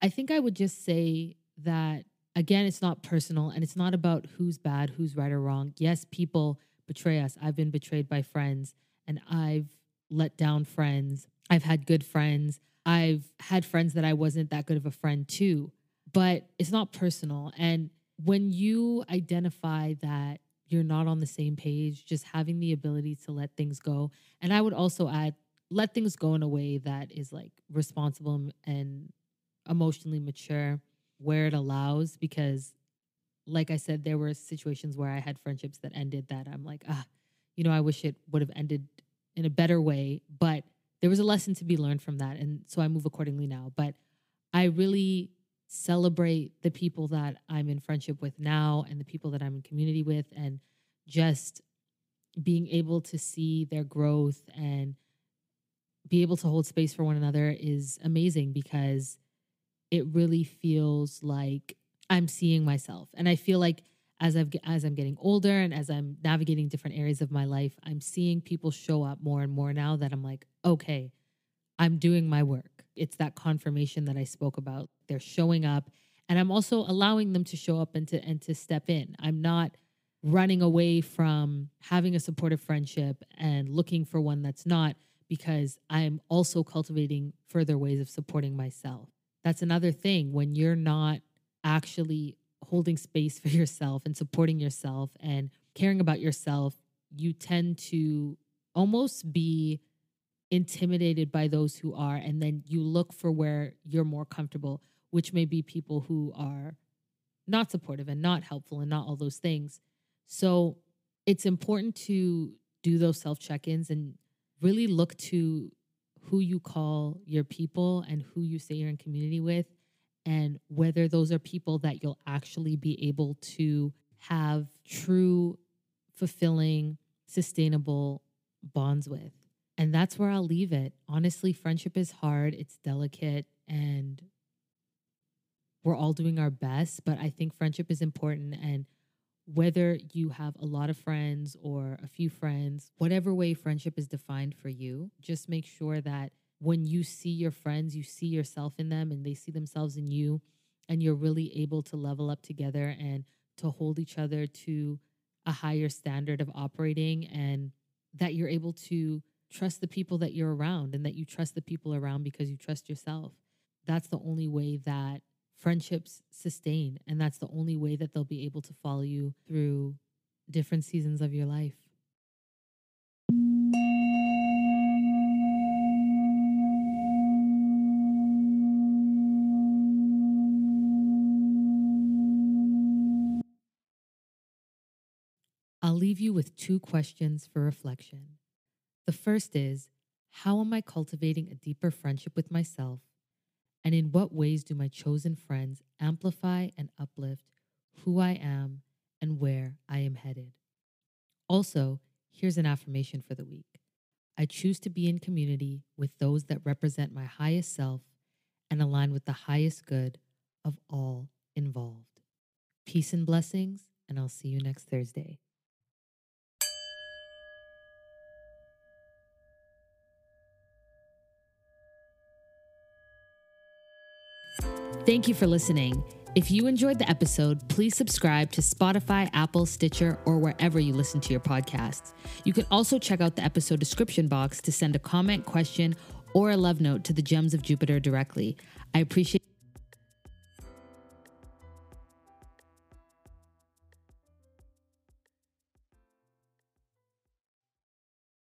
I 0.00 0.08
think 0.08 0.30
I 0.30 0.40
would 0.40 0.56
just 0.56 0.84
say 0.84 1.36
that 1.58 2.04
again, 2.34 2.66
it's 2.66 2.82
not 2.82 3.02
personal 3.02 3.50
and 3.50 3.62
it's 3.62 3.76
not 3.76 3.94
about 3.94 4.26
who's 4.36 4.58
bad, 4.58 4.90
who's 4.90 5.16
right 5.16 5.32
or 5.32 5.40
wrong. 5.40 5.74
Yes, 5.78 6.06
people 6.10 6.58
betray 6.86 7.20
us. 7.20 7.36
I've 7.42 7.56
been 7.56 7.70
betrayed 7.70 8.08
by 8.08 8.22
friends 8.22 8.74
and 9.06 9.20
I've 9.30 9.68
let 10.10 10.36
down 10.36 10.64
friends. 10.64 11.26
I've 11.50 11.62
had 11.62 11.86
good 11.86 12.04
friends. 12.04 12.60
I've 12.84 13.30
had 13.40 13.64
friends 13.64 13.94
that 13.94 14.04
I 14.04 14.12
wasn't 14.12 14.50
that 14.50 14.66
good 14.66 14.76
of 14.76 14.86
a 14.86 14.90
friend 14.90 15.28
to, 15.28 15.70
but 16.12 16.48
it's 16.58 16.72
not 16.72 16.92
personal. 16.92 17.52
And 17.56 17.90
when 18.22 18.50
you 18.50 19.04
identify 19.10 19.94
that 20.02 20.40
you're 20.66 20.82
not 20.82 21.06
on 21.06 21.20
the 21.20 21.26
same 21.26 21.54
page, 21.54 22.04
just 22.06 22.24
having 22.24 22.58
the 22.58 22.72
ability 22.72 23.16
to 23.26 23.30
let 23.32 23.54
things 23.56 23.78
go. 23.78 24.10
And 24.40 24.52
I 24.52 24.60
would 24.60 24.72
also 24.72 25.08
add, 25.08 25.34
let 25.70 25.92
things 25.92 26.16
go 26.16 26.34
in 26.34 26.42
a 26.42 26.48
way 26.48 26.78
that 26.78 27.12
is 27.12 27.32
like 27.32 27.52
responsible 27.70 28.50
and 28.66 29.12
emotionally 29.68 30.18
mature 30.18 30.80
where 31.22 31.46
it 31.46 31.54
allows. 31.54 32.16
Because, 32.16 32.74
like 33.46 33.70
I 33.70 33.76
said, 33.76 34.04
there 34.04 34.18
were 34.18 34.34
situations 34.34 34.96
where 34.96 35.10
I 35.10 35.18
had 35.18 35.38
friendships 35.38 35.78
that 35.78 35.92
ended 35.94 36.26
that 36.28 36.46
I'm 36.52 36.64
like, 36.64 36.84
ah, 36.88 37.04
you 37.56 37.64
know, 37.64 37.72
I 37.72 37.80
wish 37.80 38.04
it 38.04 38.16
would 38.30 38.42
have 38.42 38.50
ended 38.56 38.86
in 39.36 39.44
a 39.44 39.50
better 39.50 39.80
way. 39.80 40.22
But 40.38 40.64
there 41.00 41.10
was 41.10 41.18
a 41.18 41.24
lesson 41.24 41.54
to 41.56 41.64
be 41.64 41.76
learned 41.76 42.02
from 42.02 42.18
that. 42.18 42.36
And 42.36 42.60
so 42.66 42.80
I 42.80 42.88
move 42.88 43.06
accordingly 43.06 43.46
now. 43.46 43.72
But 43.76 43.94
I 44.54 44.64
really 44.64 45.30
celebrate 45.66 46.52
the 46.62 46.70
people 46.70 47.08
that 47.08 47.36
I'm 47.48 47.68
in 47.70 47.80
friendship 47.80 48.20
with 48.20 48.38
now 48.38 48.84
and 48.90 49.00
the 49.00 49.04
people 49.04 49.30
that 49.30 49.42
I'm 49.42 49.56
in 49.56 49.62
community 49.62 50.02
with 50.02 50.26
and 50.36 50.60
just 51.08 51.62
being 52.40 52.68
able 52.68 53.00
to 53.00 53.18
see 53.18 53.64
their 53.64 53.84
growth 53.84 54.42
and 54.54 54.94
be 56.08 56.22
able 56.22 56.36
to 56.36 56.46
hold 56.46 56.66
space 56.66 56.92
for 56.92 57.04
one 57.04 57.16
another 57.16 57.54
is 57.58 57.98
amazing 58.04 58.52
because 58.52 59.18
it 59.92 60.06
really 60.10 60.42
feels 60.42 61.22
like 61.22 61.76
I'm 62.08 62.26
seeing 62.26 62.64
myself. 62.64 63.10
And 63.14 63.28
I 63.28 63.36
feel 63.36 63.58
like 63.58 63.82
as 64.20 64.36
I've 64.36 64.50
as 64.64 64.84
I'm 64.84 64.94
getting 64.94 65.18
older 65.20 65.50
and 65.50 65.74
as 65.74 65.90
I'm 65.90 66.16
navigating 66.24 66.68
different 66.68 66.96
areas 66.96 67.20
of 67.20 67.30
my 67.30 67.44
life, 67.44 67.74
I'm 67.84 68.00
seeing 68.00 68.40
people 68.40 68.70
show 68.70 69.04
up 69.04 69.18
more 69.22 69.42
and 69.42 69.52
more 69.52 69.72
now 69.74 69.96
that 69.96 70.12
I'm 70.12 70.22
like, 70.22 70.46
okay, 70.64 71.12
I'm 71.78 71.98
doing 71.98 72.26
my 72.26 72.42
work. 72.42 72.84
It's 72.96 73.16
that 73.16 73.34
confirmation 73.34 74.06
that 74.06 74.16
I 74.16 74.24
spoke 74.24 74.56
about. 74.56 74.88
They're 75.08 75.20
showing 75.20 75.66
up 75.66 75.90
and 76.26 76.38
I'm 76.38 76.50
also 76.50 76.78
allowing 76.78 77.34
them 77.34 77.44
to 77.44 77.56
show 77.56 77.78
up 77.78 77.94
and 77.94 78.08
to 78.08 78.24
and 78.24 78.40
to 78.42 78.54
step 78.54 78.88
in. 78.88 79.14
I'm 79.20 79.42
not 79.42 79.72
running 80.22 80.62
away 80.62 81.02
from 81.02 81.68
having 81.80 82.14
a 82.14 82.20
supportive 82.20 82.62
friendship 82.62 83.22
and 83.36 83.68
looking 83.68 84.06
for 84.06 84.22
one 84.22 84.40
that's 84.40 84.64
not 84.64 84.96
because 85.28 85.76
I'm 85.90 86.22
also 86.30 86.62
cultivating 86.62 87.34
further 87.48 87.76
ways 87.76 88.00
of 88.00 88.08
supporting 88.08 88.56
myself. 88.56 89.10
That's 89.44 89.62
another 89.62 89.92
thing 89.92 90.32
when 90.32 90.54
you're 90.54 90.76
not 90.76 91.20
actually 91.64 92.36
holding 92.64 92.96
space 92.96 93.38
for 93.40 93.48
yourself 93.48 94.02
and 94.06 94.16
supporting 94.16 94.60
yourself 94.60 95.10
and 95.20 95.50
caring 95.74 96.00
about 96.00 96.20
yourself, 96.20 96.74
you 97.14 97.32
tend 97.32 97.78
to 97.78 98.36
almost 98.74 99.32
be 99.32 99.80
intimidated 100.50 101.32
by 101.32 101.48
those 101.48 101.78
who 101.78 101.94
are. 101.94 102.16
And 102.16 102.42
then 102.42 102.62
you 102.66 102.82
look 102.82 103.12
for 103.12 103.30
where 103.30 103.74
you're 103.84 104.04
more 104.04 104.24
comfortable, 104.24 104.82
which 105.10 105.32
may 105.32 105.44
be 105.44 105.62
people 105.62 106.00
who 106.00 106.32
are 106.36 106.76
not 107.46 107.70
supportive 107.70 108.08
and 108.08 108.22
not 108.22 108.42
helpful 108.42 108.80
and 108.80 108.90
not 108.90 109.06
all 109.06 109.16
those 109.16 109.36
things. 109.36 109.80
So 110.26 110.76
it's 111.26 111.46
important 111.46 111.94
to 112.06 112.52
do 112.82 112.98
those 112.98 113.20
self 113.20 113.38
check 113.38 113.68
ins 113.68 113.90
and 113.90 114.14
really 114.60 114.86
look 114.86 115.16
to 115.16 115.70
who 116.24 116.38
you 116.38 116.60
call 116.60 117.20
your 117.26 117.44
people 117.44 118.04
and 118.08 118.22
who 118.22 118.42
you 118.42 118.58
say 118.58 118.74
you're 118.74 118.88
in 118.88 118.96
community 118.96 119.40
with 119.40 119.66
and 120.24 120.58
whether 120.68 121.08
those 121.08 121.32
are 121.32 121.38
people 121.38 121.78
that 121.78 122.02
you'll 122.02 122.18
actually 122.26 122.76
be 122.76 123.08
able 123.08 123.36
to 123.40 123.92
have 124.18 124.68
true, 124.86 125.58
fulfilling, 126.14 126.96
sustainable 127.26 128.22
bonds 128.62 129.08
with. 129.08 129.32
And 129.76 129.92
that's 129.92 130.18
where 130.18 130.30
I'll 130.30 130.46
leave 130.46 130.72
it. 130.72 130.92
Honestly, 131.08 131.52
friendship 131.52 131.96
is 131.96 132.12
hard, 132.12 132.54
it's 132.54 132.78
delicate, 132.84 133.46
and 133.66 134.22
we're 135.82 135.96
all 135.96 136.12
doing 136.12 136.38
our 136.38 136.50
best. 136.50 137.04
But 137.04 137.18
I 137.18 137.30
think 137.30 137.56
friendship 137.56 137.90
is 137.90 138.00
important. 138.00 138.54
And 138.54 138.86
whether 139.54 139.98
you 140.12 140.30
have 140.30 140.56
a 140.56 140.64
lot 140.64 140.90
of 140.90 140.96
friends 140.96 141.56
or 141.60 141.98
a 142.02 142.06
few 142.06 142.30
friends, 142.30 142.90
whatever 142.96 143.34
way 143.34 143.54
friendship 143.54 143.98
is 143.98 144.08
defined 144.08 144.54
for 144.54 144.68
you, 144.68 145.10
just 145.20 145.48
make 145.48 145.66
sure 145.66 146.00
that 146.00 146.32
when 146.58 146.84
you 146.84 147.02
see 147.02 147.30
your 147.30 147.50
friends, 147.50 147.96
you 147.96 148.02
see 148.02 148.26
yourself 148.26 148.74
in 148.78 148.88
them 148.88 149.10
and 149.10 149.24
they 149.24 149.34
see 149.34 149.50
themselves 149.50 149.96
in 149.96 150.10
you, 150.10 150.40
and 150.88 151.02
you're 151.02 151.14
really 151.14 151.52
able 151.60 151.82
to 151.82 151.96
level 151.96 152.30
up 152.30 152.42
together 152.42 152.94
and 152.98 153.24
to 153.58 153.70
hold 153.70 153.98
each 153.98 154.18
other 154.18 154.46
to 154.46 154.98
a 155.44 155.52
higher 155.52 155.88
standard 155.88 156.40
of 156.40 156.50
operating, 156.54 157.26
and 157.26 157.72
that 158.14 158.34
you're 158.34 158.48
able 158.48 158.72
to 158.72 159.22
trust 159.50 159.80
the 159.80 159.88
people 159.88 160.18
that 160.18 160.32
you're 160.32 160.54
around 160.54 160.94
and 160.94 161.04
that 161.04 161.14
you 161.14 161.24
trust 161.24 161.54
the 161.54 161.62
people 161.62 161.94
around 161.94 162.22
because 162.22 162.48
you 162.48 162.56
trust 162.56 162.88
yourself. 162.88 163.32
That's 163.86 164.08
the 164.08 164.18
only 164.18 164.48
way 164.48 164.78
that 164.86 165.20
friendships 165.62 166.22
sustain. 166.28 166.98
And 167.06 167.20
that's 167.20 167.38
the 167.38 167.46
only 167.46 167.76
way 167.76 167.94
that 167.96 168.12
they'll 168.12 168.24
be 168.24 168.44
able 168.44 168.62
to 168.62 168.74
follow 168.82 169.02
you 169.02 169.32
through 169.46 169.94
different 170.50 170.84
seasons 170.84 171.20
of 171.20 171.32
your 171.32 171.46
life. 171.46 171.76
I'll 185.84 185.94
leave 185.94 186.20
you 186.20 186.32
with 186.32 186.56
two 186.56 186.80
questions 186.80 187.48
for 187.52 187.60
reflection. 187.60 188.38
The 189.06 189.12
first 189.12 189.54
is 189.54 189.88
How 190.30 190.60
am 190.60 190.72
I 190.72 190.80
cultivating 190.80 191.48
a 191.50 191.54
deeper 191.54 191.90
friendship 191.90 192.34
with 192.34 192.50
myself? 192.50 193.00
And 193.84 193.94
in 193.94 194.12
what 194.12 194.32
ways 194.32 194.62
do 194.64 194.74
my 194.74 194.88
chosen 194.88 195.34
friends 195.34 195.82
amplify 196.00 196.68
and 196.78 196.90
uplift 196.98 197.44
who 198.04 198.20
I 198.20 198.32
am 198.32 198.82
and 199.20 199.40
where 199.40 199.76
I 199.88 199.98
am 199.98 200.14
headed? 200.14 200.52
Also, 201.48 202.00
here's 202.30 202.58
an 202.58 202.66
affirmation 202.66 203.22
for 203.22 203.34
the 203.34 203.44
week 203.44 203.80
I 204.38 204.46
choose 204.46 204.80
to 204.80 204.90
be 204.90 205.08
in 205.08 205.18
community 205.18 205.82
with 205.96 206.10
those 206.18 206.44
that 206.44 206.64
represent 206.64 207.12
my 207.12 207.24
highest 207.24 207.74
self 207.74 208.00
and 208.70 208.80
align 208.80 209.12
with 209.12 209.26
the 209.26 209.32
highest 209.32 209.84
good 209.84 210.18
of 210.64 210.78
all 210.88 211.28
involved. 211.54 212.20
Peace 212.86 213.12
and 213.12 213.26
blessings, 213.26 213.84
and 214.08 214.18
I'll 214.18 214.28
see 214.28 214.48
you 214.48 214.60
next 214.60 214.84
Thursday. 214.84 215.38
Thank 225.04 225.26
you 225.26 225.34
for 225.34 225.48
listening. 225.48 226.04
If 226.36 226.52
you 226.52 226.68
enjoyed 226.68 227.00
the 227.00 227.10
episode, 227.10 227.68
please 227.68 227.96
subscribe 227.96 228.52
to 228.52 228.60
Spotify, 228.60 229.28
Apple, 229.34 229.66
Stitcher, 229.66 230.20
or 230.26 230.38
wherever 230.38 230.78
you 230.78 230.92
listen 230.92 231.20
to 231.22 231.32
your 231.32 231.40
podcasts. 231.40 232.12
You 232.44 232.52
can 232.52 232.66
also 232.70 233.00
check 233.00 233.20
out 233.20 233.34
the 233.34 233.42
episode 233.42 233.80
description 233.80 234.28
box 234.28 234.62
to 234.62 234.70
send 234.70 234.94
a 234.94 235.00
comment, 235.00 235.44
question, 235.44 235.96
or 236.34 236.52
a 236.52 236.56
love 236.56 236.80
note 236.80 237.02
to 237.04 237.12
the 237.12 237.20
Gems 237.20 237.52
of 237.52 237.62
Jupiter 237.62 237.98
directly. 237.98 238.56
I 238.94 239.00
appreciate 239.00 239.42